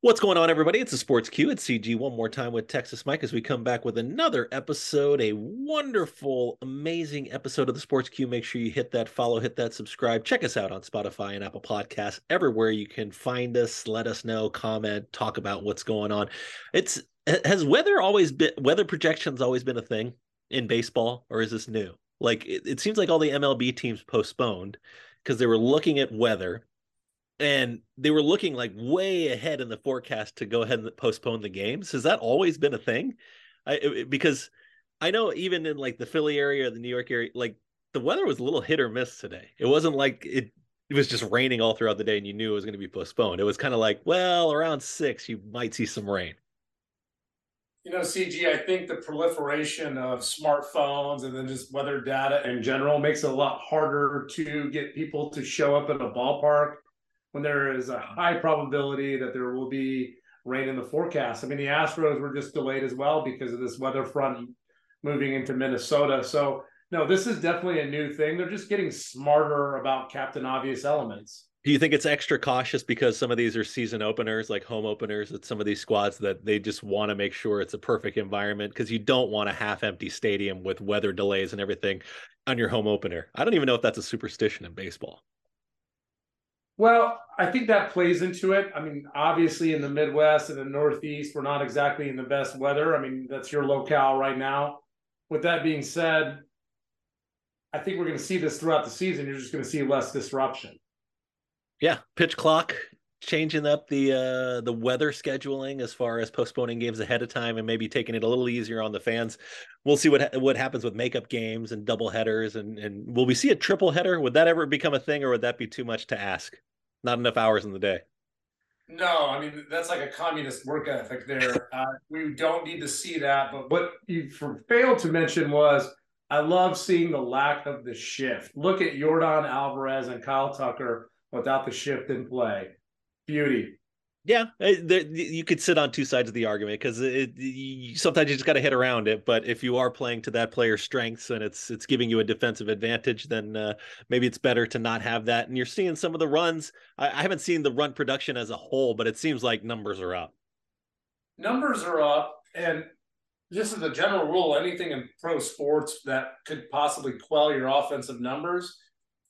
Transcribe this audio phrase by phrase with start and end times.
[0.00, 0.78] What's going on, everybody?
[0.78, 3.64] It's a Sports Cue at CG one more time with Texas Mike as we come
[3.64, 8.28] back with another episode, a wonderful, amazing episode of the Sports Cue.
[8.28, 10.24] Make sure you hit that follow, hit that subscribe.
[10.24, 13.88] Check us out on Spotify and Apple Podcasts, everywhere you can find us.
[13.88, 16.28] Let us know, comment, talk about what's going on.
[16.72, 17.02] It's
[17.44, 20.12] has weather always been weather projections always been a thing
[20.48, 21.92] in baseball, or is this new?
[22.20, 24.78] Like it, it seems like all the MLB teams postponed
[25.24, 26.67] because they were looking at weather
[27.40, 31.40] and they were looking like way ahead in the forecast to go ahead and postpone
[31.40, 31.92] the games.
[31.92, 33.14] Has that always been a thing?
[33.66, 34.50] I it, because
[35.00, 37.56] I know even in like the Philly area, the New York area, like
[37.92, 39.50] the weather was a little hit or miss today.
[39.58, 40.50] It wasn't like it
[40.90, 42.78] it was just raining all throughout the day and you knew it was going to
[42.78, 43.40] be postponed.
[43.40, 46.34] It was kind of like, well, around 6 you might see some rain.
[47.84, 52.62] You know, CG, I think the proliferation of smartphones and then just weather data in
[52.62, 56.76] general makes it a lot harder to get people to show up at a ballpark
[57.32, 60.14] when there is a high probability that there will be
[60.44, 61.44] rain in the forecast.
[61.44, 64.48] I mean, the Astros were just delayed as well because of this weather front
[65.02, 66.24] moving into Minnesota.
[66.24, 68.38] So, no, this is definitely a new thing.
[68.38, 71.48] They're just getting smarter about Captain Obvious elements.
[71.64, 74.86] Do you think it's extra cautious because some of these are season openers, like home
[74.86, 77.78] openers at some of these squads that they just want to make sure it's a
[77.78, 82.00] perfect environment because you don't want a half empty stadium with weather delays and everything
[82.46, 83.26] on your home opener?
[83.34, 85.22] I don't even know if that's a superstition in baseball.
[86.78, 88.70] Well, I think that plays into it.
[88.74, 92.56] I mean, obviously in the Midwest and the Northeast, we're not exactly in the best
[92.56, 92.96] weather.
[92.96, 94.78] I mean, that's your locale right now.
[95.28, 96.38] With that being said,
[97.72, 99.26] I think we're going to see this throughout the season.
[99.26, 100.78] You're just going to see less disruption.
[101.80, 102.74] Yeah, pitch clock
[103.20, 107.56] changing up the uh the weather scheduling as far as postponing games ahead of time
[107.56, 109.38] and maybe taking it a little easier on the fans.
[109.84, 113.34] We'll see what what happens with makeup games and double headers and and will we
[113.34, 114.20] see a triple header?
[114.20, 116.54] Would that ever become a thing or would that be too much to ask?
[117.04, 118.00] not enough hours in the day.
[118.88, 121.26] No, I mean that's like a communist work ethic.
[121.26, 123.52] There, uh, we don't need to see that.
[123.52, 124.30] But what you
[124.68, 125.88] failed to mention was
[126.30, 128.56] I love seeing the lack of the shift.
[128.56, 132.68] Look at Yordan Alvarez and Kyle Tucker without the shift in play.
[133.28, 133.74] Beauty.
[134.24, 136.98] Yeah, you could sit on two sides of the argument because
[137.98, 139.24] sometimes you just got to hit around it.
[139.24, 142.24] But if you are playing to that player's strengths and it's it's giving you a
[142.24, 143.74] defensive advantage, then uh,
[144.10, 145.48] maybe it's better to not have that.
[145.48, 146.72] And you're seeing some of the runs.
[146.98, 150.00] I, I haven't seen the run production as a whole, but it seems like numbers
[150.00, 150.34] are up.
[151.38, 152.84] Numbers are up, and
[153.52, 158.20] just as a general rule, anything in pro sports that could possibly quell your offensive
[158.20, 158.76] numbers,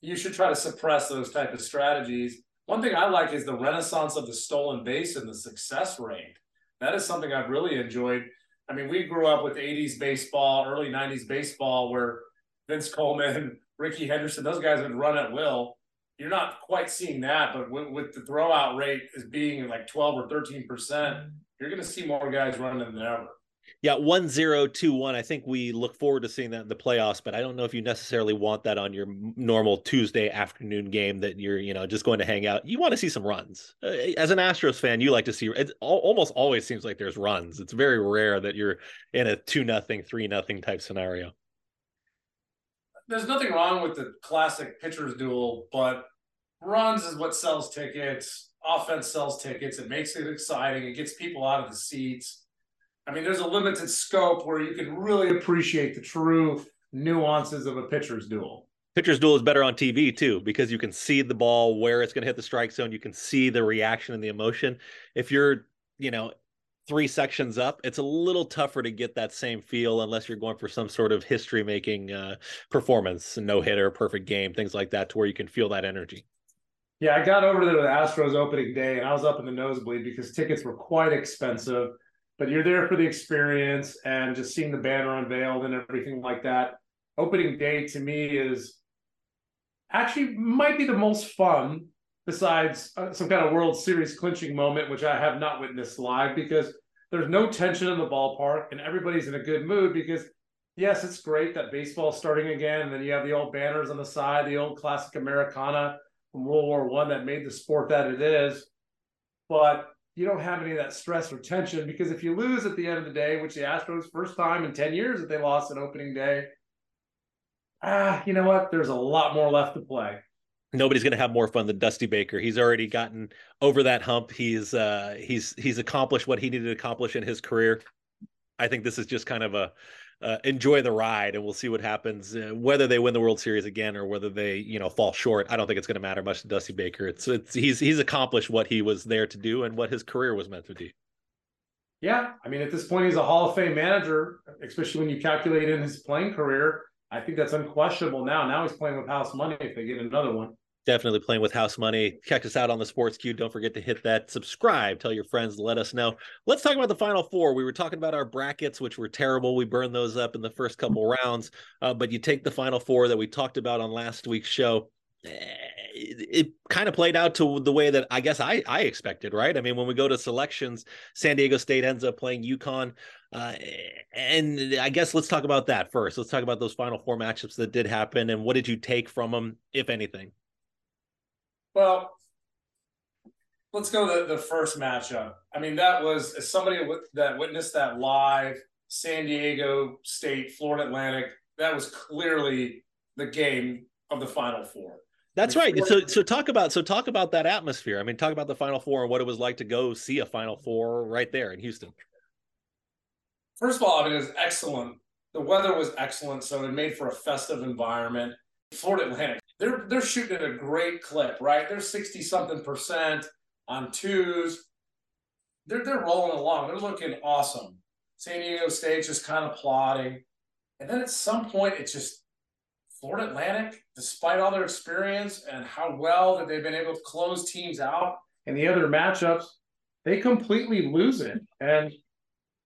[0.01, 3.57] you should try to suppress those type of strategies one thing I like is the
[3.57, 6.37] renaissance of the stolen base and the success rate.
[6.81, 8.27] That is something I've really enjoyed.
[8.69, 12.21] I mean, we grew up with 80s baseball, early 90s baseball, where
[12.69, 15.79] Vince Coleman, Rickey Henderson, those guys would run at will.
[16.19, 20.15] You're not quite seeing that, but with, with the throwout rate as being like 12
[20.17, 21.29] or 13 percent, mm-hmm.
[21.59, 23.29] you're going to see more guys running than ever.
[23.81, 25.15] Yeah, one zero two one.
[25.15, 27.65] I think we look forward to seeing that in the playoffs, but I don't know
[27.65, 29.07] if you necessarily want that on your
[29.37, 32.67] normal Tuesday afternoon game that you're, you know, just going to hang out.
[32.67, 33.77] You want to see some runs.
[33.83, 35.47] Uh, as an Astros fan, you like to see.
[35.49, 37.61] It almost always seems like there's runs.
[37.61, 38.79] It's very rare that you're
[39.13, 41.33] in a two nothing, three nothing type scenario.
[43.07, 46.05] There's nothing wrong with the classic pitchers duel, but
[46.61, 48.51] runs is what sells tickets.
[48.67, 49.79] Offense sells tickets.
[49.79, 50.85] It makes it exciting.
[50.85, 52.43] It gets people out of the seats
[53.09, 57.79] I mean, there's a limited scope where you can really appreciate the true nuances of
[57.79, 58.69] a pitcher's duel.
[58.95, 62.13] Pitcher's duel is better on TV too because you can see the ball where it's
[62.13, 62.93] going to hit the strike zone.
[62.93, 64.79] You can see the reaction and the emotion.
[65.15, 66.33] If you're, you know,
[66.87, 70.59] three sections up, it's a little tougher to get that same feel unless you're going
[70.59, 72.37] for some sort of history making uh,
[72.71, 76.27] performance, no hitter, perfect game, things like that, to where you can feel that energy.
[77.01, 79.53] Yeah, I got over there the Astros opening day and I was up in the
[79.53, 81.91] nosebleed because tickets were quite expensive
[82.39, 86.43] but you're there for the experience and just seeing the banner unveiled and everything like
[86.45, 86.75] that.
[87.17, 88.77] Opening day to me is
[89.91, 91.87] actually might be the most fun
[92.27, 96.37] besides uh, some kind of World Series clinching moment, which I have not witnessed live
[96.37, 96.73] because
[97.11, 100.25] there's no tension in the ballpark and everybody's in a good mood because
[100.77, 102.83] yes, it's great that baseball's starting again.
[102.83, 105.99] And then you have the old banners on the side, the old classic Americana
[106.31, 108.65] from World War One that made the sport that it is.
[109.49, 109.89] But
[110.19, 112.85] you don't have any of that stress or tension because if you lose at the
[112.85, 115.71] end of the day, which the Astros first time in 10 years that they lost
[115.71, 116.47] an opening day,
[117.85, 118.73] ah, you know what?
[118.73, 120.19] There's a lot more left to play.
[120.73, 122.41] Nobody's going to have more fun than Dusty Baker.
[122.41, 123.31] He's already gotten
[123.63, 124.33] over that hump.
[124.33, 127.81] He's uh he's he's accomplished what he needed to accomplish in his career.
[128.59, 129.73] I think this is just kind of a
[130.21, 132.35] uh, enjoy the ride, and we'll see what happens.
[132.35, 135.47] Uh, whether they win the World Series again or whether they, you know, fall short,
[135.51, 137.07] I don't think it's going to matter much to Dusty Baker.
[137.07, 140.35] It's it's he's he's accomplished what he was there to do and what his career
[140.35, 140.91] was meant to do.
[142.01, 145.21] Yeah, I mean, at this point, he's a Hall of Fame manager, especially when you
[145.21, 146.85] calculate in his playing career.
[147.11, 148.47] I think that's unquestionable now.
[148.47, 150.51] Now he's playing with house money if they get another one
[150.89, 152.19] definitely playing with house money.
[152.25, 153.35] Check us out on the Sports Cue.
[153.35, 154.99] Don't forget to hit that subscribe.
[154.99, 155.59] Tell your friends.
[155.59, 156.17] Let us know.
[156.47, 157.53] Let's talk about the Final Four.
[157.53, 159.55] We were talking about our brackets, which were terrible.
[159.55, 161.51] We burned those up in the first couple rounds.
[161.83, 164.89] Uh, but you take the Final Four that we talked about on last week's show.
[165.27, 165.29] Eh,
[165.95, 169.35] it, it kind of played out to the way that I guess I I expected,
[169.35, 169.59] right?
[169.59, 172.95] I mean, when we go to selections, San Diego State ends up playing UConn.
[173.31, 173.53] Uh,
[174.15, 176.17] and I guess let's talk about that first.
[176.17, 179.11] Let's talk about those Final Four matchups that did happen, and what did you take
[179.11, 180.33] from them, if anything?
[181.75, 182.11] Well,
[183.73, 185.35] let's go to the, the first matchup.
[185.55, 186.79] I mean, that was as somebody
[187.15, 188.57] that witnessed that live,
[188.89, 191.27] San Diego State, Florida Atlantic.
[191.59, 192.85] That was clearly
[193.17, 194.97] the game of the Final Four.
[195.35, 195.77] That's right.
[195.87, 198.01] So so talk about so talk about that atmosphere.
[198.01, 200.19] I mean, talk about the Final Four and what it was like to go see
[200.19, 201.93] a Final Four right there in Houston.
[203.57, 204.97] First of all, I mean, it was excellent.
[205.35, 208.33] The weather was excellent, so it made for a festive environment.
[208.73, 211.69] Florida Atlantic they're they're shooting at a great clip, right?
[211.69, 213.27] They're 60 something percent
[213.67, 214.67] on twos.
[215.67, 216.69] They're they're rolling along.
[216.69, 217.77] They're looking awesome.
[218.17, 220.23] San Diego State just kind of plodding.
[220.81, 222.25] And then at some point, it's just
[223.01, 227.51] Florida Atlantic, despite all their experience and how well that they've been able to close
[227.51, 228.17] teams out
[228.47, 229.45] in the other matchups,
[230.05, 231.41] they completely lose it.
[231.61, 231.93] And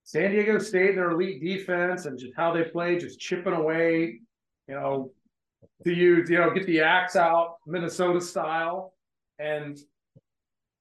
[0.05, 4.21] San Diego State, their elite defense and just how they play, just chipping away,
[4.69, 5.11] you know,
[5.85, 8.95] to use, you know, get the axe out, Minnesota style.
[9.39, 9.79] And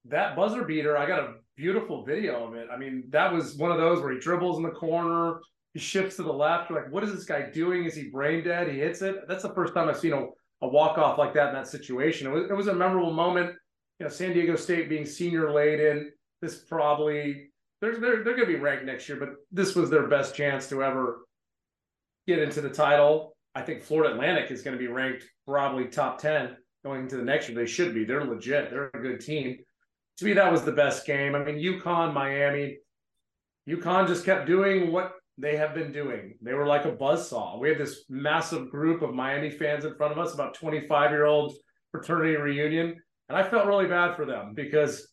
[0.05, 2.67] that buzzer beater, I got a beautiful video of it.
[2.71, 5.39] I mean, that was one of those where he dribbles in the corner,
[5.73, 6.69] he shifts to the left.
[6.69, 7.85] You're like, what is this guy doing?
[7.85, 8.67] Is he brain dead?
[8.67, 9.27] He hits it.
[9.27, 10.25] That's the first time I've seen a,
[10.61, 12.27] a walk off like that in that situation.
[12.27, 13.51] It was, it was a memorable moment.
[13.99, 16.11] You know, San Diego State being senior laden.
[16.41, 17.51] This probably
[17.81, 20.67] they're they're, they're going to be ranked next year, but this was their best chance
[20.69, 21.19] to ever
[22.27, 23.35] get into the title.
[23.53, 27.23] I think Florida Atlantic is going to be ranked probably top 10 going into the
[27.23, 27.57] next year.
[27.57, 28.05] They should be.
[28.05, 28.69] They're legit.
[28.69, 29.57] They're a good team.
[30.17, 31.35] To me, that was the best game.
[31.35, 32.77] I mean, UConn, Miami,
[33.67, 36.35] UConn just kept doing what they have been doing.
[36.41, 37.57] They were like a buzz saw.
[37.57, 41.25] We had this massive group of Miami fans in front of us, about 25 year
[41.25, 41.55] old
[41.91, 43.01] fraternity reunion.
[43.29, 45.07] And I felt really bad for them because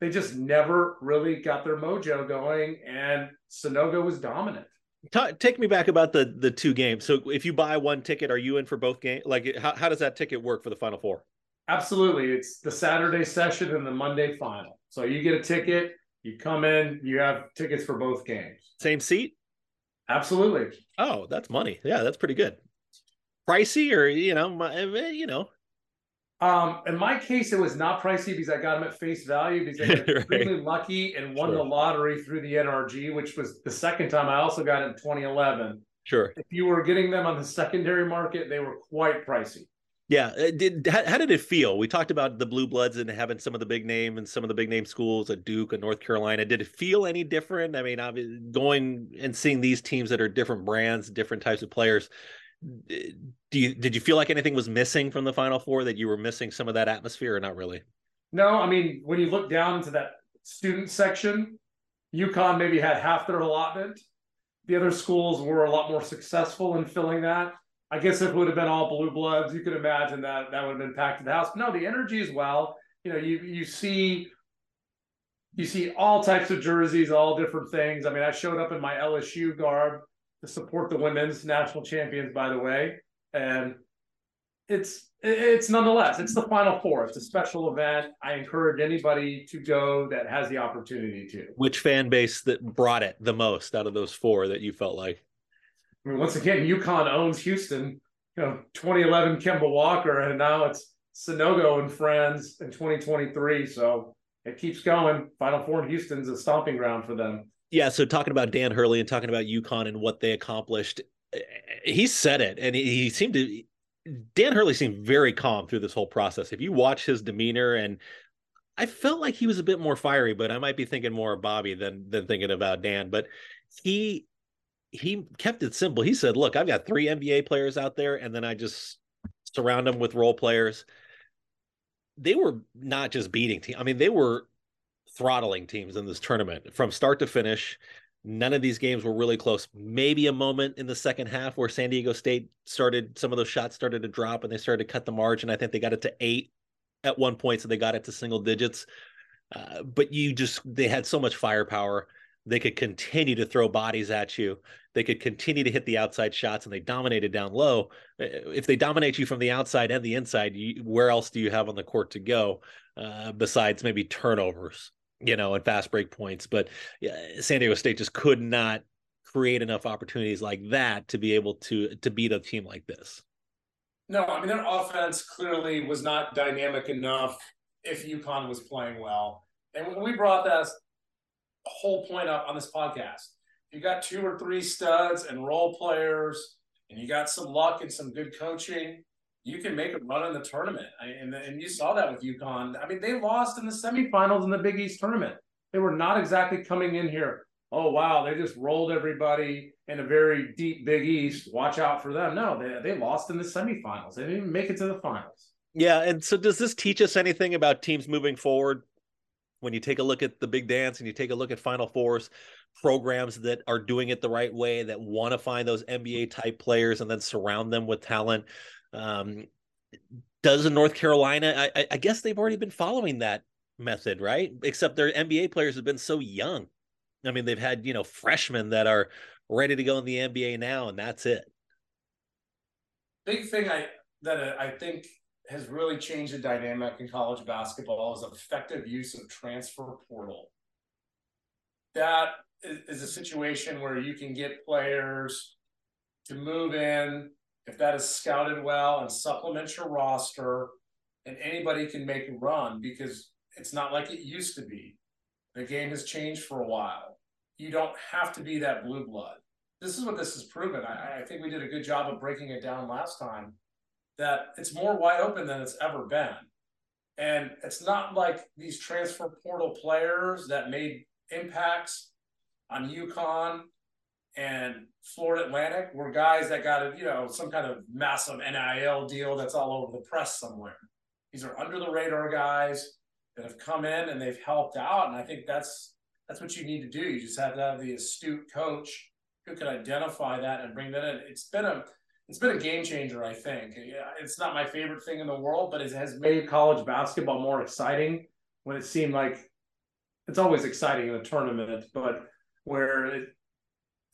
[0.00, 2.80] they just never really got their mojo going.
[2.86, 4.66] And Sanogo was dominant.
[5.10, 7.04] T- take me back about the the two games.
[7.04, 9.22] So if you buy one ticket, are you in for both games?
[9.26, 11.24] Like how, how does that ticket work for the final four?
[11.68, 12.30] Absolutely.
[12.32, 14.78] It's the Saturday session and the Monday final.
[14.90, 18.74] So you get a ticket, you come in, you have tickets for both games.
[18.80, 19.36] Same seat?
[20.08, 20.76] Absolutely.
[20.98, 21.80] Oh, that's money.
[21.84, 22.56] Yeah, that's pretty good.
[23.48, 25.48] Pricey or you know, my, eh, you know,
[26.42, 29.64] um, in my case, it was not pricey because I got them at face value
[29.64, 30.16] because I got right.
[30.16, 31.58] extremely lucky and won sure.
[31.58, 34.92] the lottery through the NRG, which was the second time I also got it in
[34.94, 35.80] 2011.
[36.02, 36.32] Sure.
[36.36, 39.68] If you were getting them on the secondary market, they were quite pricey.
[40.08, 40.32] Yeah.
[40.36, 41.78] Uh, did how, how, did it feel?
[41.78, 44.42] We talked about the blue bloods and having some of the big name and some
[44.42, 46.44] of the big name schools at Duke and North Carolina.
[46.44, 47.76] Did it feel any different?
[47.76, 52.10] I mean, going and seeing these teams that are different brands, different types of players
[52.88, 56.06] do you did you feel like anything was missing from the final four that you
[56.06, 57.82] were missing some of that atmosphere or not really?
[58.32, 60.12] No i mean when you look down into that
[60.44, 61.58] student section
[62.14, 63.98] UConn maybe had half their allotment.
[64.66, 67.54] The other schools were a lot more successful in filling that.
[67.90, 70.62] I guess if it would have been all blue bloods you could imagine that that
[70.62, 71.56] would have been packed impacted the house.
[71.56, 72.76] No the energy as well.
[73.04, 74.28] You know you you see
[75.54, 78.06] you see all types of jerseys all different things.
[78.06, 80.02] I mean i showed up in my lsu garb
[80.42, 82.96] to support the women's national champions, by the way.
[83.32, 83.76] And
[84.68, 87.06] it's it's nonetheless it's the final four.
[87.06, 88.12] It's a special event.
[88.22, 91.46] I encourage anybody to go that has the opportunity to.
[91.56, 94.96] Which fan base that brought it the most out of those four that you felt
[94.96, 95.24] like?
[96.04, 98.00] I mean, once again, UConn owns Houston.
[98.36, 103.66] You know, 2011 Kemba Walker, and now it's Sanogo and friends in 2023.
[103.66, 105.28] So it keeps going.
[105.38, 109.00] Final Four in Houston's a stomping ground for them yeah, so talking about Dan Hurley
[109.00, 111.00] and talking about UConn and what they accomplished,
[111.32, 111.38] eh,
[111.84, 113.62] he said it, and he, seemed to.
[114.34, 116.52] Dan Hurley seemed very calm through this whole process.
[116.52, 117.98] If you watch his demeanor, and
[118.76, 121.32] I felt like he was a bit more fiery, but I might be thinking more
[121.32, 123.08] of Bobby than than thinking about Dan.
[123.08, 123.28] But
[123.82, 124.26] he
[124.90, 126.04] he kept it simple.
[126.04, 128.98] He said, "Look, I've got three NBA players out there, and then I just
[129.54, 130.84] surround them with role players."
[132.18, 133.76] They were not just beating team.
[133.78, 134.46] I mean, they were
[135.16, 137.78] throttling teams in this tournament from start to finish.
[138.24, 139.66] None of these games were really close.
[139.74, 143.48] Maybe a moment in the second half where San Diego State started, some of those
[143.48, 145.50] shots started to drop and they started to cut the margin.
[145.50, 146.52] I think they got it to eight
[147.04, 148.86] at one point, so they got it to single digits.
[149.54, 152.06] Uh, but you just, they had so much firepower.
[152.46, 154.58] They could continue to throw bodies at you.
[154.94, 157.90] They could continue to hit the outside shots and they dominated down low.
[158.20, 161.40] Uh, if they dominate you from the outside and the inside, you, where else do
[161.40, 162.60] you have on the court to go
[162.96, 164.92] uh, besides maybe turnovers?
[165.24, 166.46] You know, and fast break points.
[166.46, 166.68] But
[167.40, 168.82] San Diego State just could not
[169.24, 173.22] create enough opportunities like that to be able to to beat a team like this.
[174.08, 177.38] No, I mean their offense clearly was not dynamic enough
[177.84, 179.46] if UConn was playing well.
[179.74, 180.68] And we brought that
[181.64, 183.22] whole point up on this podcast,
[183.70, 186.56] you got two or three studs and role players,
[186.90, 189.02] and you got some luck and some good coaching
[189.44, 190.86] you can make a run in the tournament.
[191.00, 192.82] And, and you saw that with UConn.
[192.82, 195.34] I mean, they lost in the semifinals in the Big East tournament.
[195.72, 197.46] They were not exactly coming in here.
[197.72, 201.48] Oh, wow, they just rolled everybody in a very deep Big East.
[201.52, 202.34] Watch out for them.
[202.34, 204.14] No, they, they lost in the semifinals.
[204.14, 205.48] They didn't even make it to the finals.
[205.74, 206.02] Yeah.
[206.02, 208.82] And so, does this teach us anything about teams moving forward?
[209.60, 211.58] When you take a look at the big dance and you take a look at
[211.58, 212.30] Final Fours,
[212.82, 216.58] programs that are doing it the right way, that want to find those NBA type
[216.58, 218.44] players and then surround them with talent
[218.92, 219.46] um,
[220.42, 223.42] does in North Carolina, I, I guess they've already been following that
[223.78, 224.52] method, right?
[224.62, 226.66] Except their NBA players have been so young.
[227.24, 229.08] I mean, they've had, you know, freshmen that are
[229.48, 231.44] ready to go in the NBA now, and that's it.
[233.24, 233.86] Big thing I
[234.22, 235.06] that I think
[235.48, 240.50] has really changed the dynamic in college basketball is effective use of transfer portal.
[241.94, 242.30] That
[242.62, 245.56] is a situation where you can get players
[246.26, 247.30] to move in
[247.66, 250.68] if that is scouted well and supplement your roster,
[251.26, 254.96] and anybody can make a run because it's not like it used to be.
[255.54, 257.18] The game has changed for a while.
[257.58, 259.36] You don't have to be that blue blood.
[259.80, 260.82] This is what this has proven.
[260.84, 263.54] I, I think we did a good job of breaking it down last time
[264.18, 266.34] that it's more wide open than it's ever been.
[267.18, 272.10] And it's not like these transfer portal players that made impacts
[272.70, 273.60] on UConn
[274.36, 279.06] and Florida Atlantic were guys that got a, you know some kind of massive NIL
[279.06, 280.76] deal that's all over the press somewhere.
[281.32, 282.98] These are under the radar guys
[283.36, 285.94] that have come in and they've helped out, and I think that's
[286.28, 287.00] that's what you need to do.
[287.00, 289.10] You just have to have the astute coach
[289.46, 291.20] who can identify that and bring that in.
[291.28, 291.84] It's been a
[292.28, 293.74] it's been a game changer, I think.
[294.20, 297.60] It's not my favorite thing in the world, but it has made college basketball more
[297.60, 298.26] exciting
[298.64, 299.50] when it seemed like
[300.28, 302.22] it's always exciting in a tournament, but
[302.64, 303.28] where it,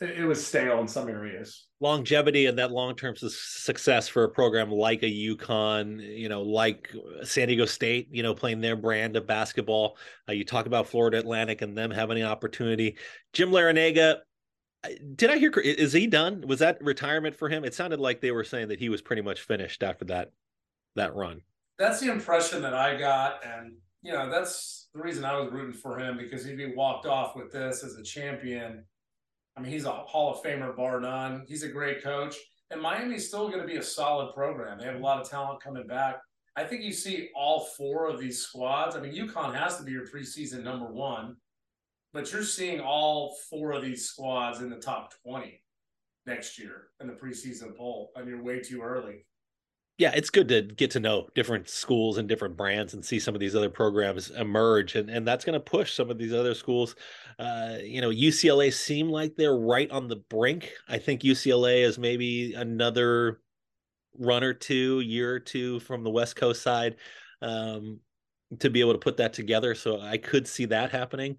[0.01, 1.67] it was stale in some areas.
[1.81, 6.93] Longevity and that long-term su- success for a program like a UConn, you know, like
[7.25, 9.97] San Diego State, you know, playing their brand of basketball.
[10.29, 12.97] Uh, you talk about Florida Atlantic and them having an opportunity.
[13.33, 14.19] Jim Larrañaga,
[15.17, 15.51] did I hear?
[15.51, 16.45] Is he done?
[16.47, 17.65] Was that retirement for him?
[17.65, 20.31] It sounded like they were saying that he was pretty much finished after that
[20.95, 21.43] that run.
[21.79, 25.73] That's the impression that I got, and you know, that's the reason I was rooting
[25.73, 28.85] for him because he'd be walked off with this as a champion
[29.59, 31.45] I mean, he's a Hall of Famer, bar none.
[31.49, 32.37] He's a great coach.
[32.71, 34.79] And Miami's still going to be a solid program.
[34.79, 36.21] They have a lot of talent coming back.
[36.55, 38.95] I think you see all four of these squads.
[38.95, 41.37] I mean, UConn has to be your preseason number one,
[42.13, 45.61] but you're seeing all four of these squads in the top 20
[46.27, 48.13] next year in the preseason poll.
[48.17, 49.25] Mean, you're way too early
[49.99, 53.35] yeah, it's good to get to know different schools and different brands and see some
[53.35, 56.55] of these other programs emerge, and and that's going to push some of these other
[56.55, 56.95] schools.
[57.37, 60.73] Uh, you know, UCLA seem like they're right on the brink.
[60.89, 63.41] I think UCLA is maybe another
[64.17, 66.95] run or two, year or two from the West Coast side
[67.43, 67.99] um,
[68.61, 69.75] to be able to put that together.
[69.75, 71.39] So I could see that happening.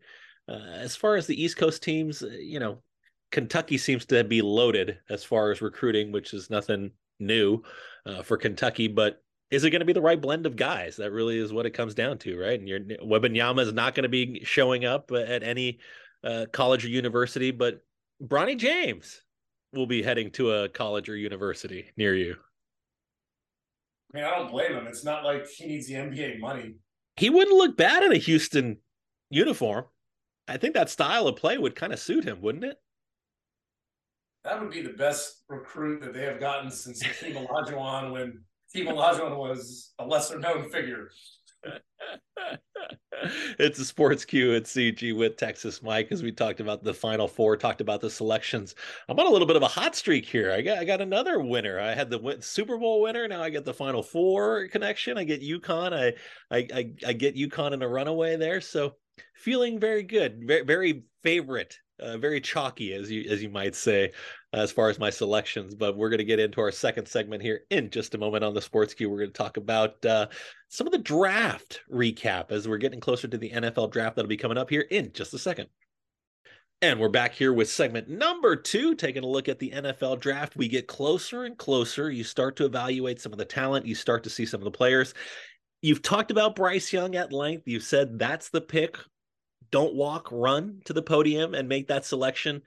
[0.49, 2.79] Uh, as far as the East Coast teams, uh, you know,
[3.31, 7.61] Kentucky seems to be loaded as far as recruiting, which is nothing new
[8.09, 10.97] uh, for Kentucky, but is it going to be the right blend of guys?
[10.97, 12.59] That really is what it comes down to, right?
[12.59, 15.79] And your Wembanyama is not going to be showing up at any
[16.23, 17.81] uh, college or university, but
[18.23, 19.21] Bronny James
[19.73, 22.35] will be heading to a college or university near you.
[24.13, 24.87] I mean, I don't blame him.
[24.87, 26.75] It's not like he needs the NBA money.
[27.15, 28.77] He wouldn't look bad in a Houston
[29.29, 29.85] uniform.
[30.47, 32.77] I think that style of play would kind of suit him, wouldn't it?
[34.49, 38.41] That would be the best recruit that they have gotten since Hakeem Olajuwon when
[38.73, 41.09] Hakeem Olajuwon was a lesser known figure.
[43.59, 47.27] it's a sports cue at CG with Texas Mike as we talked about the final
[47.27, 48.73] four, talked about the selections.
[49.07, 50.51] I'm on a little bit of a hot streak here.
[50.51, 51.79] I got I got another winner.
[51.79, 53.27] I had the Super Bowl winner.
[53.27, 55.17] Now I get the final four connection.
[55.17, 55.93] I get UConn.
[55.93, 56.13] I
[56.55, 58.61] I I, I get UConn in a runaway there.
[58.61, 58.95] So
[59.35, 64.11] feeling very good, very, very favorite, uh, very chalky, as you as you might say,
[64.53, 65.75] as far as my selections.
[65.75, 68.53] But we're going to get into our second segment here in just a moment on
[68.53, 69.09] the Sports Cue.
[69.09, 70.27] We're going to talk about uh,
[70.69, 74.37] some of the draft recap as we're getting closer to the NFL draft that'll be
[74.37, 75.67] coming up here in just a second.
[76.81, 80.55] And we're back here with segment number two, taking a look at the NFL draft.
[80.55, 82.09] We get closer and closer.
[82.09, 84.71] You start to evaluate some of the talent, you start to see some of the
[84.71, 85.13] players.
[85.81, 87.63] You've talked about Bryce Young at length.
[87.67, 88.97] You've said that's the pick.
[89.71, 92.61] Don't walk, run to the podium and make that selection.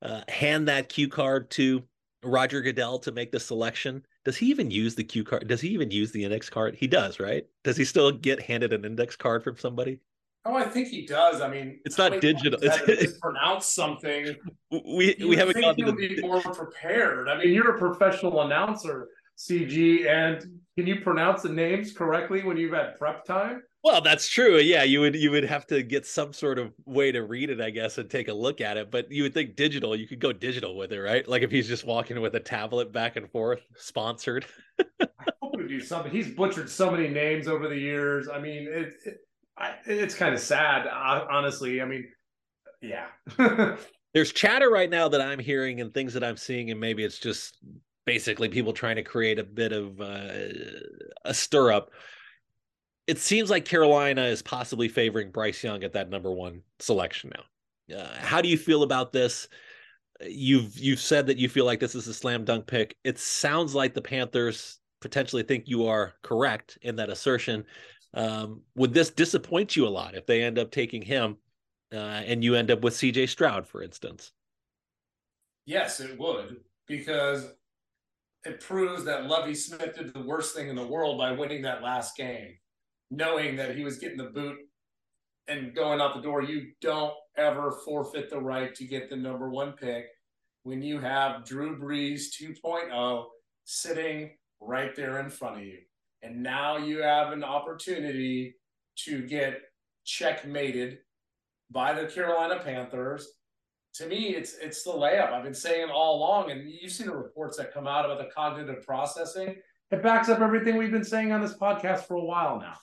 [0.00, 1.82] Uh, hand that cue card to
[2.24, 4.04] Roger Goodell to make the selection.
[4.24, 5.48] Does he even use the cue card?
[5.48, 6.74] Does he even use the index card?
[6.74, 7.44] He does, right?
[7.64, 10.00] Does he still get handed an index card from somebody?
[10.44, 11.40] Oh, I think he does.
[11.40, 12.58] I mean, it's not digital.
[12.62, 14.34] It's pronounce something.
[14.70, 15.92] We we haven't to the...
[15.92, 17.28] be more prepared.
[17.28, 19.08] I mean, you're a professional announcer,
[19.38, 20.40] CG, and
[20.76, 23.62] can you pronounce the names correctly when you've had prep time?
[23.84, 24.58] Well, that's true.
[24.58, 27.60] Yeah, you would you would have to get some sort of way to read it,
[27.60, 28.92] I guess, and take a look at it.
[28.92, 31.26] But you would think digital, you could go digital with it, right?
[31.26, 34.46] Like if he's just walking with a tablet back and forth, sponsored.
[35.00, 35.08] I
[35.42, 36.12] hope to do something.
[36.12, 38.28] He's butchered so many names over the years.
[38.28, 39.16] I mean, it, it
[39.58, 41.82] I, it's kind of sad, honestly.
[41.82, 42.08] I mean,
[42.80, 43.06] yeah.
[44.14, 47.18] There's chatter right now that I'm hearing and things that I'm seeing, and maybe it's
[47.18, 47.58] just
[48.04, 50.28] basically people trying to create a bit of uh,
[51.24, 51.90] a stir up.
[53.12, 57.98] It seems like Carolina is possibly favoring Bryce Young at that number one selection now.
[57.98, 59.48] Uh, how do you feel about this?
[60.22, 62.96] You've you've said that you feel like this is a slam dunk pick.
[63.04, 67.66] It sounds like the Panthers potentially think you are correct in that assertion.
[68.14, 71.36] Um, would this disappoint you a lot if they end up taking him
[71.92, 74.32] uh, and you end up with CJ Stroud, for instance?
[75.66, 77.52] Yes, it would, because
[78.46, 81.82] it proves that Lovie Smith did the worst thing in the world by winning that
[81.82, 82.54] last game,
[83.12, 84.56] knowing that he was getting the boot
[85.46, 86.42] and going out the door.
[86.42, 90.06] You don't ever forfeit the right to get the number one pick
[90.64, 93.24] when you have Drew Brees 2.0
[93.64, 95.78] sitting right there in front of you
[96.22, 98.54] and now you have an opportunity
[98.96, 99.60] to get
[100.04, 100.98] checkmated
[101.70, 103.28] by the Carolina Panthers.
[103.96, 105.32] To me, it's it's the layup.
[105.32, 108.30] I've been saying all along, and you see the reports that come out about the
[108.34, 109.56] cognitive processing.
[109.90, 112.74] It backs up everything we've been saying on this podcast for a while now.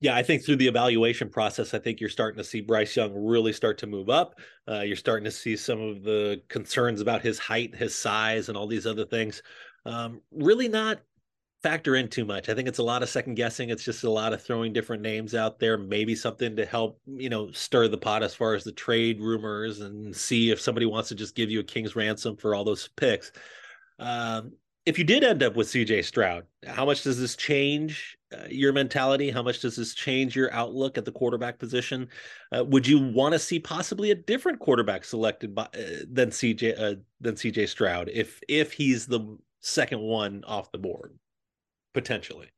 [0.00, 3.14] Yeah, I think through the evaluation process, I think you're starting to see Bryce Young
[3.14, 4.34] really start to move up.
[4.68, 8.58] Uh, you're starting to see some of the concerns about his height, his size, and
[8.58, 9.42] all these other things
[9.86, 11.00] um, really not
[11.62, 12.48] factor in too much.
[12.48, 13.70] I think it's a lot of second guessing.
[13.70, 17.28] It's just a lot of throwing different names out there, maybe something to help, you
[17.28, 21.08] know, stir the pot as far as the trade rumors and see if somebody wants
[21.08, 23.32] to just give you a king's ransom for all those picks.
[23.98, 24.52] Um,
[24.84, 28.15] if you did end up with CJ Stroud, how much does this change
[28.48, 29.30] your mentality?
[29.30, 32.08] How much does this change your outlook at the quarterback position?
[32.50, 36.80] Uh, would you want to see possibly a different quarterback selected by uh, than CJ
[36.80, 41.16] uh, than CJ Stroud if if he's the second one off the board?
[41.96, 42.48] potentially?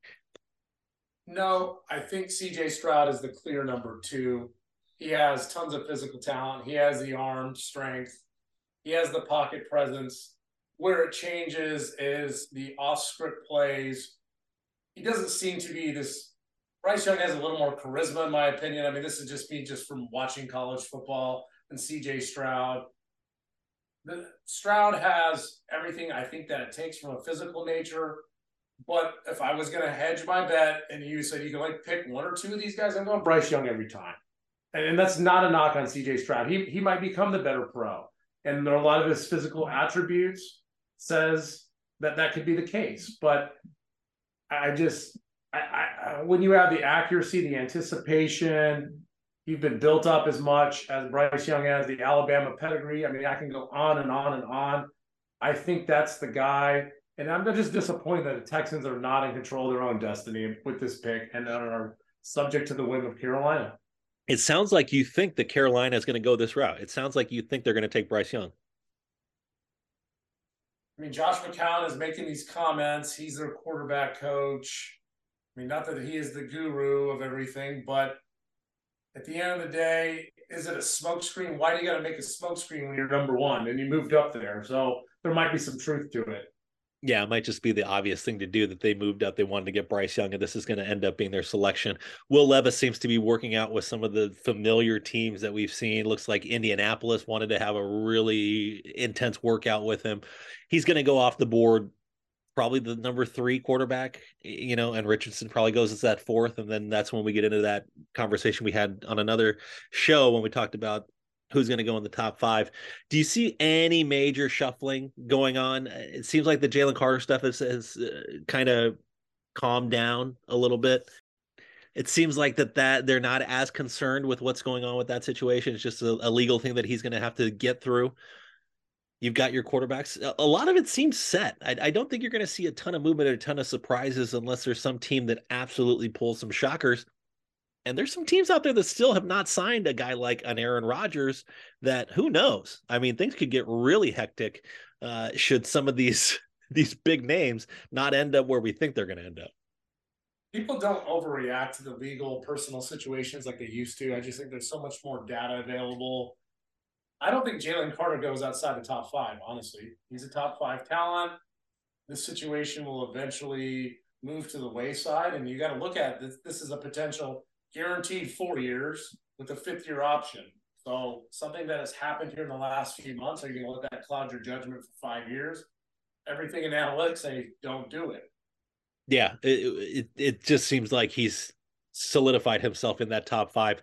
[1.28, 4.50] No, I think CJ Stroud is the clear number two.
[4.98, 6.64] He has tons of physical talent.
[6.64, 8.20] He has the arm strength.
[8.82, 10.34] He has the pocket presence.
[10.76, 14.16] Where it changes is the off script plays.
[14.98, 16.32] He doesn't seem to be this.
[16.82, 18.86] Bryce Young has a little more charisma, in my opinion.
[18.86, 22.84] I mean, this is just me just from watching college football and CJ Stroud.
[24.04, 28.18] The, Stroud has everything I think that it takes from a physical nature
[28.86, 31.84] but if I was going to hedge my bet and you said you can like
[31.84, 34.14] pick one or two of these guys, I'm going Bryce Young every time.
[34.74, 36.50] And, and that's not a knock on CJ Stroud.
[36.50, 38.04] He, he might become the better pro.
[38.44, 40.62] And there are a lot of his physical attributes
[40.96, 41.64] says
[42.00, 43.18] that that could be the case.
[43.20, 43.52] But
[44.50, 45.18] I just,
[45.52, 49.02] I, I, uh, when you have the accuracy, the anticipation,
[49.46, 53.06] you've been built up as much as Bryce Young has, the Alabama pedigree.
[53.06, 54.86] I mean, I can go on and on and on.
[55.40, 59.34] I think that's the guy and I'm just disappointed that the Texans are not in
[59.34, 63.20] control of their own destiny with this pick and are subject to the whim of
[63.20, 63.74] Carolina.
[64.28, 66.80] It sounds like you think that Carolina is going to go this route.
[66.80, 68.52] It sounds like you think they're going to take Bryce Young.
[70.98, 73.14] I mean, Josh McCown is making these comments.
[73.14, 74.98] He's their quarterback coach.
[75.56, 78.16] I mean, not that he is the guru of everything, but
[79.16, 81.56] at the end of the day, is it a smokescreen?
[81.56, 84.12] Why do you got to make a smokescreen when you're number one and you moved
[84.12, 84.64] up there?
[84.64, 86.46] So there might be some truth to it
[87.00, 89.36] yeah, it might just be the obvious thing to do that they moved up.
[89.36, 91.44] They wanted to get Bryce Young, and this is going to end up being their
[91.44, 91.96] selection.
[92.28, 95.72] Will Levis seems to be working out with some of the familiar teams that we've
[95.72, 96.06] seen.
[96.06, 100.22] Looks like Indianapolis wanted to have a really intense workout with him.
[100.68, 101.90] He's going to go off the board
[102.56, 106.58] probably the number three quarterback, you know, and Richardson probably goes as that fourth.
[106.58, 107.84] And then that's when we get into that
[108.16, 109.58] conversation we had on another
[109.92, 111.04] show when we talked about
[111.52, 112.70] who's going to go in the top five.
[113.08, 115.86] Do you see any major shuffling going on?
[115.86, 118.96] It seems like the Jalen Carter stuff has, has uh, kind of
[119.54, 121.08] calmed down a little bit.
[121.94, 125.24] It seems like that that they're not as concerned with what's going on with that
[125.24, 125.74] situation.
[125.74, 128.12] It's just a, a legal thing that he's going to have to get through.
[129.20, 130.16] You've got your quarterbacks.
[130.38, 131.56] A lot of it seems set.
[131.60, 133.58] I, I don't think you're going to see a ton of movement or a ton
[133.58, 137.04] of surprises unless there's some team that absolutely pulls some shockers.
[137.88, 140.58] And there's some teams out there that still have not signed a guy like an
[140.58, 141.44] Aaron Rodgers.
[141.82, 142.82] That who knows?
[142.88, 144.64] I mean, things could get really hectic
[145.02, 146.38] uh, should some of these
[146.70, 149.50] these big names not end up where we think they're going to end up.
[150.54, 154.16] People don't overreact to the legal personal situations like they used to.
[154.16, 156.36] I just think there's so much more data available
[157.20, 159.92] I don't think Jalen Carter goes outside the top five, honestly.
[160.08, 161.32] He's a top five talent.
[162.08, 166.36] This situation will eventually move to the wayside, and you got to look at this.
[166.44, 167.44] This is a potential
[167.78, 170.44] guaranteed four years with a fifth year option.
[170.84, 173.70] So something that has happened here in the last few months, are you going to
[173.70, 175.64] let that cloud your judgment for five years?
[176.26, 178.22] Everything in analytics say don't do it.
[179.06, 181.52] Yeah, it, it, it just seems like he's
[181.92, 183.80] solidified himself in that top five.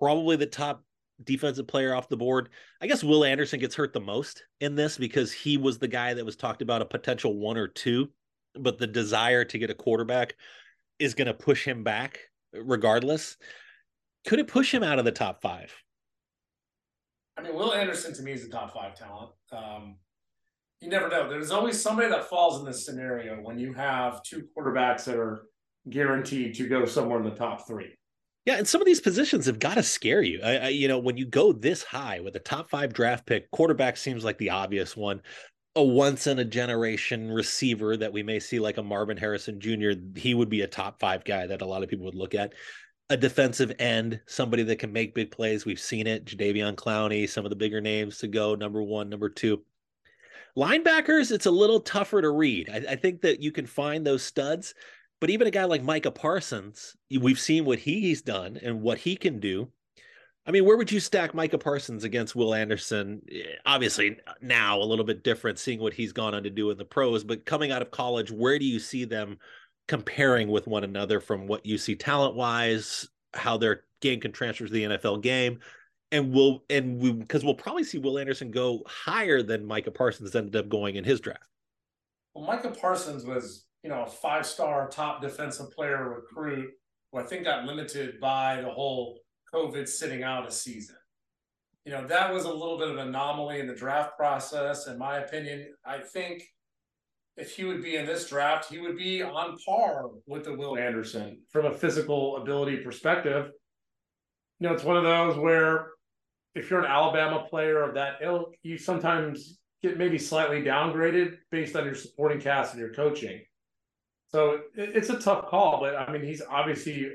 [0.00, 0.82] Probably the top
[1.22, 2.48] defensive player off the board.
[2.82, 6.14] I guess Will Anderson gets hurt the most in this because he was the guy
[6.14, 8.08] that was talked about a potential one or two,
[8.58, 10.34] but the desire to get a quarterback
[10.98, 12.18] is going to push him back
[12.52, 13.36] regardless.
[14.26, 15.72] Could it push him out of the top five?
[17.38, 19.30] I mean, Will Anderson to me is a top five talent.
[19.52, 19.96] Um,
[20.80, 21.28] you never know.
[21.28, 25.46] There's always somebody that falls in this scenario when you have two quarterbacks that are
[25.88, 27.94] guaranteed to go somewhere in the top three.
[28.46, 30.40] Yeah, and some of these positions have got to scare you.
[30.42, 33.50] I, I, you know, when you go this high with a top five draft pick,
[33.50, 35.20] quarterback seems like the obvious one.
[35.76, 39.90] A once in a generation receiver that we may see, like a Marvin Harrison Jr.,
[40.16, 42.54] he would be a top five guy that a lot of people would look at.
[43.10, 45.64] A defensive end, somebody that can make big plays.
[45.64, 46.24] We've seen it.
[46.24, 48.54] Jadeveon Clowney, some of the bigger names to go.
[48.54, 49.62] Number one, number two.
[50.56, 52.70] Linebackers, it's a little tougher to read.
[52.70, 54.74] I, I think that you can find those studs
[55.20, 59.16] but even a guy like Micah Parsons, we've seen what he's done and what he
[59.16, 59.70] can do.
[60.46, 63.22] I mean, where would you stack Micah Parsons against Will Anderson?
[63.30, 66.78] Eh, obviously, now a little bit different, seeing what he's gone on to do in
[66.78, 67.24] the pros.
[67.24, 69.38] But coming out of college, where do you see them
[69.88, 74.66] comparing with one another from what you see talent wise, how their game can transfer
[74.66, 75.58] to the NFL game?
[76.12, 80.36] And we'll and we because we'll probably see Will Anderson go higher than Micah Parsons
[80.36, 81.42] ended up going in his draft.
[82.34, 86.70] Well, Micah Parsons was you know, a five star top defensive player recruit
[87.12, 89.20] who I think got limited by the whole
[89.52, 90.96] COVID sitting out a season.
[91.84, 94.88] You know, that was a little bit of an anomaly in the draft process.
[94.88, 96.42] In my opinion, I think
[97.36, 100.76] if he would be in this draft, he would be on par with the Will
[100.76, 103.50] Anderson from a physical ability perspective.
[104.58, 105.90] You know, it's one of those where
[106.54, 111.76] if you're an Alabama player of that ilk, you sometimes get maybe slightly downgraded based
[111.76, 113.42] on your supporting cast and your coaching.
[114.28, 117.12] So it's a tough call, but I mean, he's obviously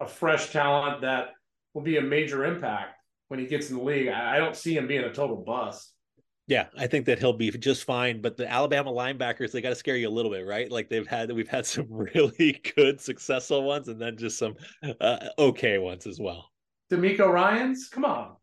[0.00, 1.30] a fresh talent that
[1.74, 2.96] will be a major impact
[3.28, 4.08] when he gets in the league.
[4.08, 5.92] I don't see him being a total bust.
[6.46, 8.20] Yeah, I think that he'll be just fine.
[8.20, 10.70] But the Alabama linebackers, they got to scare you a little bit, right?
[10.70, 14.56] Like they've had, we've had some really good, successful ones, and then just some
[15.00, 16.50] uh, okay ones as well.
[16.90, 18.34] DeMeco Ryans, come on.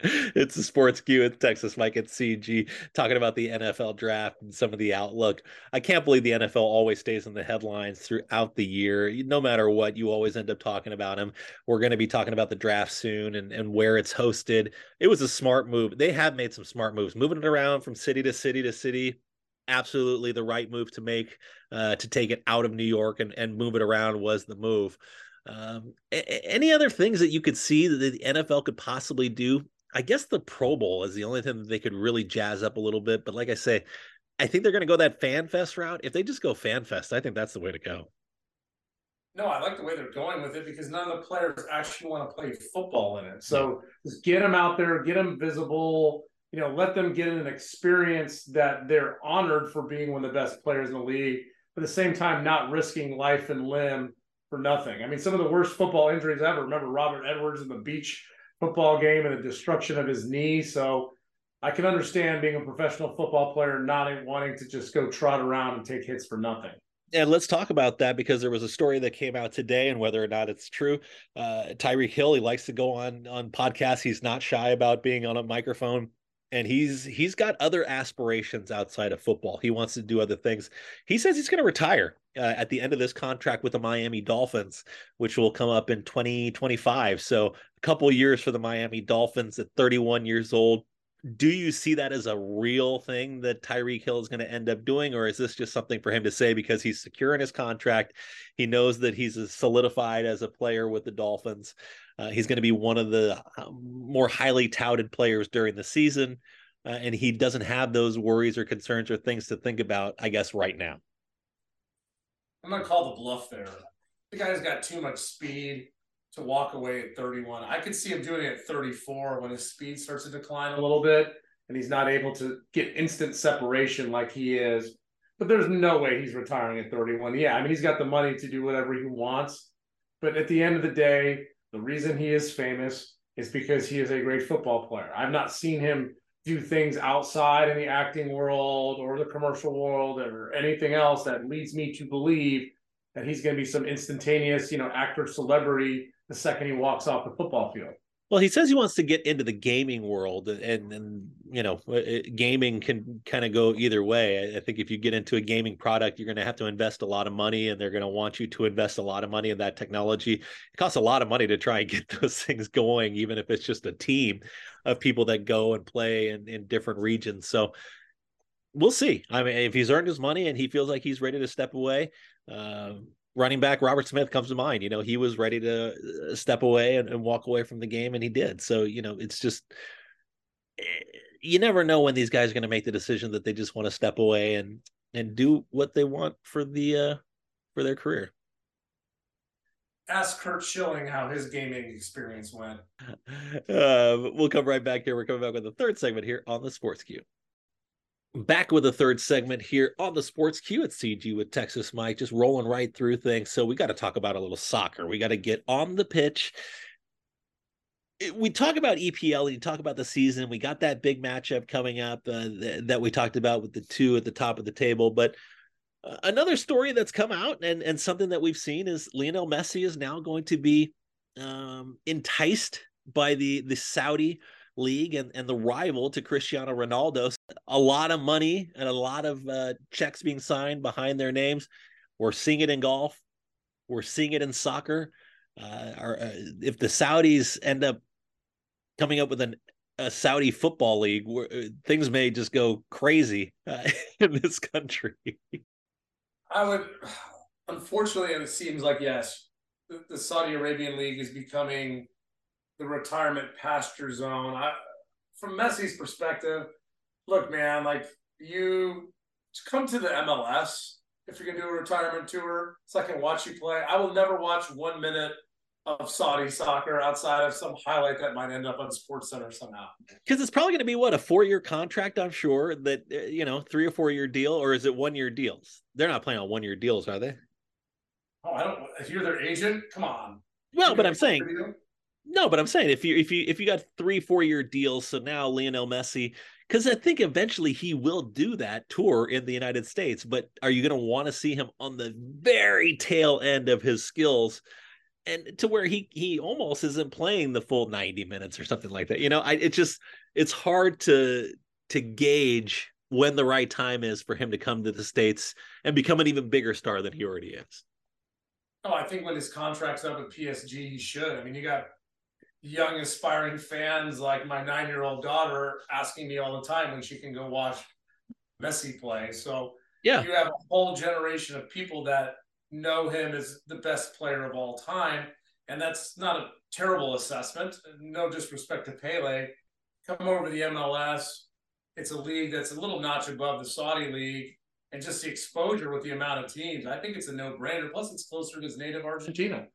[0.00, 4.54] It's the sports cue with Texas Mike at CG talking about the NFL draft and
[4.54, 5.42] some of the outlook.
[5.72, 9.10] I can't believe the NFL always stays in the headlines throughout the year.
[9.24, 11.32] No matter what, you always end up talking about them.
[11.66, 14.72] We're going to be talking about the draft soon and, and where it's hosted.
[15.00, 15.96] It was a smart move.
[15.96, 19.20] They have made some smart moves, moving it around from city to city to city.
[19.68, 21.38] Absolutely the right move to make
[21.72, 24.54] uh, to take it out of New York and, and move it around was the
[24.54, 24.96] move.
[25.46, 29.64] Um, any other things that you could see that the NFL could possibly do?
[29.94, 32.76] I guess the Pro Bowl is the only thing that they could really jazz up
[32.76, 33.24] a little bit.
[33.24, 33.84] But like I say,
[34.38, 36.00] I think they're going to go that fan fest route.
[36.04, 38.10] If they just go fan fest, I think that's the way to go.
[39.34, 42.10] No, I like the way they're going with it because none of the players actually
[42.10, 43.42] want to play football in it.
[43.42, 46.24] So just get them out there, get them visible.
[46.52, 50.38] You know, let them get an experience that they're honored for being one of the
[50.38, 51.40] best players in the league.
[51.74, 54.14] But at the same time, not risking life and limb
[54.50, 55.02] for nothing.
[55.02, 56.62] I mean, some of the worst football injuries ever.
[56.62, 58.26] Remember Robert Edwards in the beach
[58.60, 60.62] football game and the destruction of his knee.
[60.62, 61.12] So
[61.62, 65.74] I can understand being a professional football player not wanting to just go trot around
[65.74, 66.70] and take hits for nothing.
[67.12, 70.00] And let's talk about that because there was a story that came out today, and
[70.00, 70.98] whether or not it's true,
[71.36, 74.02] uh, Tyreek Hill he likes to go on on podcasts.
[74.02, 76.10] He's not shy about being on a microphone
[76.52, 79.58] and he's he's got other aspirations outside of football.
[79.60, 80.70] He wants to do other things.
[81.06, 83.78] He says he's going to retire uh, at the end of this contract with the
[83.78, 84.84] Miami Dolphins,
[85.16, 87.20] which will come up in 2025.
[87.20, 90.84] So a couple years for the Miami Dolphins at 31 years old.
[91.36, 94.68] Do you see that as a real thing that Tyreek Hill is going to end
[94.68, 97.40] up doing, or is this just something for him to say because he's secure in
[97.40, 98.12] his contract?
[98.56, 101.74] He knows that he's solidified as a player with the Dolphins.
[102.18, 105.82] Uh, he's going to be one of the uh, more highly touted players during the
[105.82, 106.38] season,
[106.84, 110.28] uh, and he doesn't have those worries or concerns or things to think about, I
[110.28, 110.98] guess, right now.
[112.62, 113.68] I'm going to call the bluff there.
[114.30, 115.88] The guy's got too much speed
[116.36, 117.64] to walk away at 31.
[117.64, 120.80] I could see him doing it at 34 when his speed starts to decline a
[120.80, 121.32] little bit
[121.68, 124.96] and he's not able to get instant separation like he is.
[125.38, 127.38] But there's no way he's retiring at 31.
[127.38, 129.70] Yeah, I mean, he's got the money to do whatever he wants.
[130.22, 134.00] But at the end of the day, the reason he is famous is because he
[134.00, 135.10] is a great football player.
[135.14, 140.20] I've not seen him do things outside in the acting world or the commercial world
[140.20, 142.70] or anything else that leads me to believe
[143.14, 147.06] that he's going to be some instantaneous, you know, actor celebrity the second he walks
[147.06, 147.94] off the football field.
[148.28, 151.78] Well, he says he wants to get into the gaming world, and and you know,
[152.34, 154.52] gaming can kind of go either way.
[154.52, 156.66] I, I think if you get into a gaming product, you're going to have to
[156.66, 159.22] invest a lot of money, and they're going to want you to invest a lot
[159.22, 160.34] of money in that technology.
[160.34, 163.48] It costs a lot of money to try and get those things going, even if
[163.48, 164.40] it's just a team
[164.84, 167.46] of people that go and play in, in different regions.
[167.46, 167.74] So
[168.74, 169.24] we'll see.
[169.30, 171.74] I mean, if he's earned his money and he feels like he's ready to step
[171.74, 172.10] away,
[172.50, 172.94] uh,
[173.36, 174.82] running back Robert Smith comes to mind.
[174.82, 175.94] You know, he was ready to
[176.32, 178.60] uh, step away and, and, walk away from the game, and he did.
[178.60, 179.62] So, you know, it's just
[180.80, 180.82] eh,
[181.42, 183.76] you never know when these guys are going to make the decision that they just
[183.76, 184.80] want to step away and
[185.14, 187.14] and do what they want for the uh
[187.74, 188.32] for their career.
[190.08, 192.80] Ask Curt Schilling how his gaming experience went.
[193.68, 195.16] Uh, we'll come right back here.
[195.16, 197.22] We're coming back with the third segment here on the Sports Cue
[198.36, 202.18] back with a third segment here on the sports cue at CG with Texas Mike,
[202.18, 203.50] just rolling right through things.
[203.50, 205.06] So we got to talk about a little soccer.
[205.06, 206.52] We got to get on the pitch.
[208.34, 210.48] We talk about EPL and you talk about the season.
[210.48, 213.82] We got that big matchup coming up uh, th- that we talked about with the
[213.82, 215.10] two at the top of the table.
[215.10, 215.36] But
[216.02, 219.84] uh, another story that's come out and, and something that we've seen is Lionel Messi
[219.84, 220.94] is now going to be
[221.38, 222.80] um, enticed
[223.12, 224.40] by the the Saudi
[224.76, 227.34] league and, and the rival to Cristiano Ronaldo.
[227.68, 231.68] A lot of money and a lot of uh, checks being signed behind their names.
[232.18, 233.18] We're seeing it in golf.
[233.88, 235.10] We're seeing it in soccer.
[235.60, 238.00] Uh, uh, if the Saudis end up
[238.98, 239.56] coming up with an,
[239.98, 243.88] a Saudi football league, where, uh, things may just go crazy uh,
[244.20, 245.14] in this country.
[246.50, 246.86] I would,
[247.68, 249.48] unfortunately, it seems like yes,
[250.08, 252.06] the Saudi Arabian league is becoming
[252.78, 254.54] the retirement pasture zone.
[254.54, 254.72] I,
[255.38, 256.66] from Messi's perspective,
[257.26, 258.06] look, man, like
[258.38, 259.12] you
[259.68, 260.96] come to the MLS
[261.28, 263.82] if you're gonna do a retirement tour, so I can watch you play.
[263.88, 265.32] I will never watch one minute
[265.86, 269.86] of Saudi soccer outside of some highlight that might end up on Sports Center somehow.
[270.24, 272.18] Because it's probably going to be what a four-year contract.
[272.18, 275.82] I'm sure that uh, you know three or four-year deal, or is it one-year deals?
[275.94, 277.34] They're not playing on one-year deals, are they?
[278.44, 278.80] Oh, I don't.
[279.00, 280.40] If you're their agent, come on.
[280.74, 281.74] Well, but I'm saying
[282.26, 285.06] no, but I'm saying if you if you if you got three four year deals,
[285.06, 286.34] so now Lionel Messi,
[286.68, 290.24] because I think eventually he will do that tour in the United States.
[290.24, 293.82] But are you going to want to see him on the very tail end of
[293.82, 294.60] his skills,
[295.24, 299.08] and to where he he almost isn't playing the full 90 minutes or something like
[299.08, 299.20] that?
[299.20, 300.00] You know, I it just
[300.34, 301.52] it's hard to
[301.90, 305.94] to gauge when the right time is for him to come to the states and
[305.94, 307.84] become an even bigger star than he already is.
[308.84, 311.38] Oh, I think when his contract's up at PSG, he should.
[311.38, 311.86] I mean, you got
[312.66, 317.00] young aspiring fans like my nine year old daughter asking me all the time when
[317.00, 317.78] she can go watch
[318.62, 319.32] Messi play.
[319.32, 322.34] So yeah, you have a whole generation of people that
[322.72, 325.26] know him as the best player of all time,
[325.68, 327.76] and that's not a terrible assessment.
[328.00, 329.48] No disrespect to Pele.
[330.06, 331.28] Come over to the MLS.
[331.96, 334.54] It's a league that's a little notch above the Saudi league,
[334.92, 337.90] and just the exposure with the amount of teams, I think it's a no brainer.
[337.92, 339.66] Plus, it's closer to his native Argentina.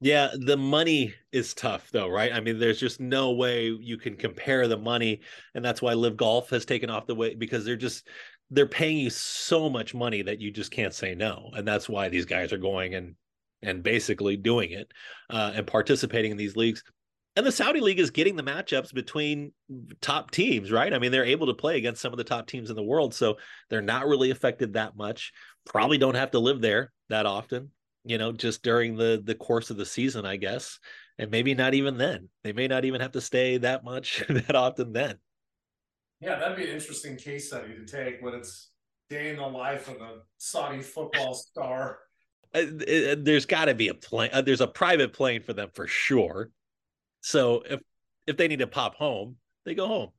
[0.00, 2.32] Yeah, the money is tough though, right?
[2.32, 5.20] I mean, there's just no way you can compare the money,
[5.54, 8.06] and that's why LIV Golf has taken off the way because they're just
[8.50, 12.08] they're paying you so much money that you just can't say no, and that's why
[12.08, 13.14] these guys are going and
[13.62, 14.92] and basically doing it
[15.30, 16.84] uh, and participating in these leagues.
[17.34, 19.52] And the Saudi league is getting the matchups between
[20.00, 20.92] top teams, right?
[20.92, 23.14] I mean, they're able to play against some of the top teams in the world,
[23.14, 23.36] so
[23.70, 25.32] they're not really affected that much.
[25.64, 27.70] Probably don't have to live there that often
[28.06, 30.78] you know, just during the the course of the season, I guess.
[31.18, 32.28] And maybe not even then.
[32.44, 35.18] They may not even have to stay that much that often then.
[36.20, 38.70] Yeah, that'd be an interesting case study to take when it's
[39.08, 41.98] day in the life of a Saudi football star.
[42.54, 44.30] Uh, uh there's got to be a plane.
[44.32, 46.48] Uh, there's a private plane for them for sure.
[47.20, 47.80] So if
[48.28, 50.10] if they need to pop home, they go home.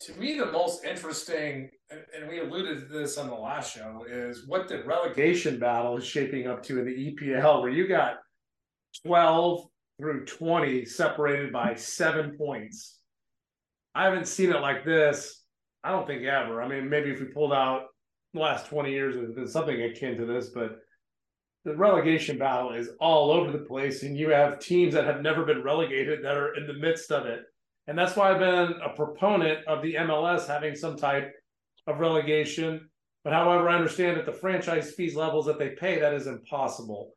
[0.00, 1.70] To me, the most interesting,
[2.16, 6.04] and we alluded to this on the last show, is what the relegation battle is
[6.04, 8.16] shaping up to in the EPL, where you got
[9.04, 9.66] 12
[9.98, 12.98] through 20 separated by seven points.
[13.94, 15.42] I haven't seen it like this.
[15.82, 16.62] I don't think ever.
[16.62, 17.86] I mean, maybe if we pulled out
[18.32, 20.78] the last 20 years, there's been something akin to this, but
[21.64, 25.44] the relegation battle is all over the place, and you have teams that have never
[25.44, 27.40] been relegated that are in the midst of it.
[27.86, 31.32] And that's why I've been a proponent of the MLS having some type
[31.86, 32.88] of relegation.
[33.24, 37.12] But however, I understand at the franchise fees levels that they pay, that is impossible.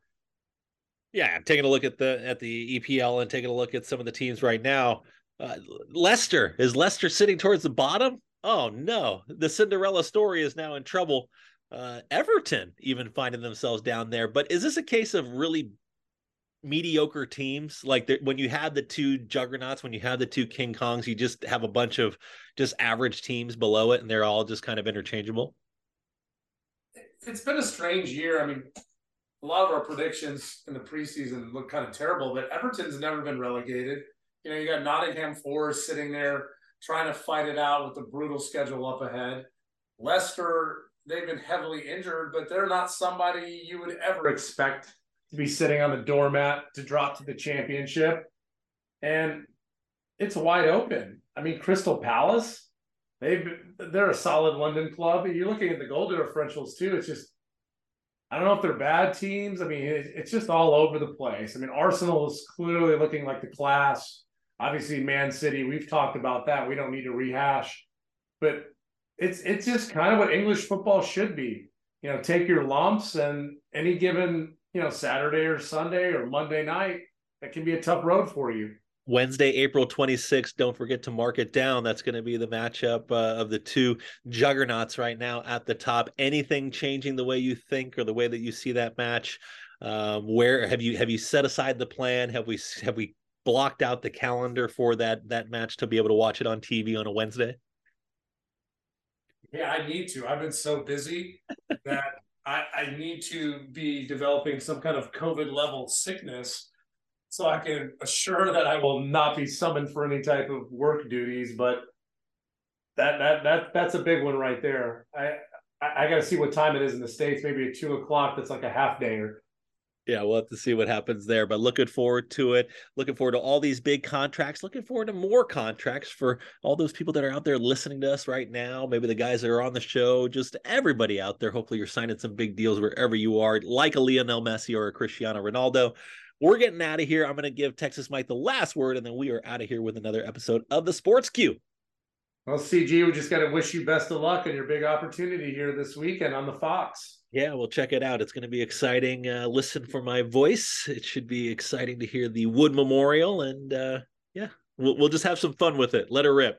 [1.12, 3.86] Yeah, I'm taking a look at the at the EPL and taking a look at
[3.86, 5.02] some of the teams right now.
[5.40, 5.56] Uh,
[5.90, 8.20] Leicester is Leicester sitting towards the bottom.
[8.44, 11.28] Oh no, the Cinderella story is now in trouble.
[11.70, 14.28] Uh, Everton even finding themselves down there.
[14.28, 15.70] But is this a case of really
[16.62, 17.82] mediocre teams?
[17.84, 21.14] Like when you have the two juggernauts, when you have the two King Kongs, you
[21.14, 22.18] just have a bunch of
[22.56, 25.54] just average teams below it, and they're all just kind of interchangeable.
[27.26, 28.42] It's been a strange year.
[28.42, 28.62] I mean,
[29.42, 33.22] a lot of our predictions in the preseason look kind of terrible, but Everton's never
[33.22, 33.98] been relegated.
[34.44, 36.48] You know, you got Nottingham Forest sitting there
[36.82, 39.44] trying to fight it out with the brutal schedule up ahead.
[39.98, 44.94] Leicester, they've been heavily injured, but they're not somebody you would ever expect
[45.30, 48.24] to be sitting on the doormat to drop to the championship.
[49.02, 49.44] And
[50.18, 51.22] it's wide open.
[51.36, 52.68] I mean, Crystal Palace,
[53.20, 53.46] they've
[53.78, 55.26] they're a solid London club.
[55.26, 56.96] You're looking at the goal differentials too.
[56.96, 57.28] It's just
[58.30, 59.62] I don't know if they're bad teams.
[59.62, 61.56] I mean, it's just all over the place.
[61.56, 64.24] I mean, Arsenal is clearly looking like the class.
[64.60, 66.68] Obviously, Man City, we've talked about that.
[66.68, 67.86] We don't need to rehash,
[68.40, 68.64] but
[69.16, 71.70] it's it's just kind of what English football should be.
[72.02, 76.64] You know, take your lumps, and any given you know Saturday or Sunday or Monday
[76.64, 77.00] night,
[77.40, 78.74] that can be a tough road for you.
[79.06, 80.54] Wednesday, April 26th.
[80.56, 81.82] Don't forget to mark it down.
[81.82, 83.96] That's going to be the matchup uh, of the two
[84.28, 86.10] juggernauts right now at the top.
[86.18, 89.38] Anything changing the way you think or the way that you see that match?
[89.80, 92.28] Um, where have you have you set aside the plan?
[92.30, 93.14] Have we have we
[93.46, 96.60] blocked out the calendar for that that match to be able to watch it on
[96.60, 97.56] TV on a Wednesday?
[99.52, 100.28] Yeah, I need to.
[100.28, 101.40] I've been so busy
[101.86, 102.04] that
[102.48, 106.70] I, I need to be developing some kind of COVID level sickness
[107.28, 111.10] so I can assure that I will not be summoned for any type of work
[111.10, 111.56] duties.
[111.58, 111.80] But
[112.96, 115.06] that that that that's a big one right there.
[115.14, 115.34] I
[115.82, 117.44] I, I got to see what time it is in the states.
[117.44, 118.36] Maybe at two o'clock.
[118.36, 119.42] That's like a half day or
[120.08, 121.46] yeah, we'll have to see what happens there.
[121.46, 122.70] But looking forward to it.
[122.96, 124.62] Looking forward to all these big contracts.
[124.62, 128.12] Looking forward to more contracts for all those people that are out there listening to
[128.12, 128.86] us right now.
[128.86, 131.50] Maybe the guys that are on the show, just everybody out there.
[131.50, 134.92] Hopefully, you're signing some big deals wherever you are, like a Lionel Messi or a
[134.92, 135.94] Cristiano Ronaldo.
[136.40, 137.26] We're getting out of here.
[137.26, 139.68] I'm going to give Texas Mike the last word, and then we are out of
[139.68, 141.56] here with another episode of the Sports Cue.
[142.46, 145.52] Well, CG, we just got to wish you best of luck on your big opportunity
[145.52, 147.17] here this weekend on the Fox.
[147.32, 148.22] Yeah, we'll check it out.
[148.22, 149.28] It's going to be exciting.
[149.28, 150.88] Uh, listen for my voice.
[150.88, 153.98] It should be exciting to hear the Wood Memorial, and uh,
[154.34, 156.10] yeah, we'll we'll just have some fun with it.
[156.10, 156.58] Let it rip.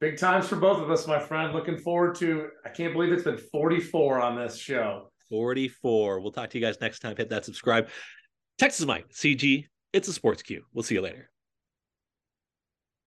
[0.00, 1.52] Big times for both of us, my friend.
[1.52, 2.48] Looking forward to.
[2.64, 5.10] I can't believe it's been 44 on this show.
[5.30, 6.20] 44.
[6.20, 7.16] We'll talk to you guys next time.
[7.16, 7.88] Hit that subscribe.
[8.58, 10.64] Texas Mike, CG, it's a sports cue.
[10.72, 11.30] We'll see you later.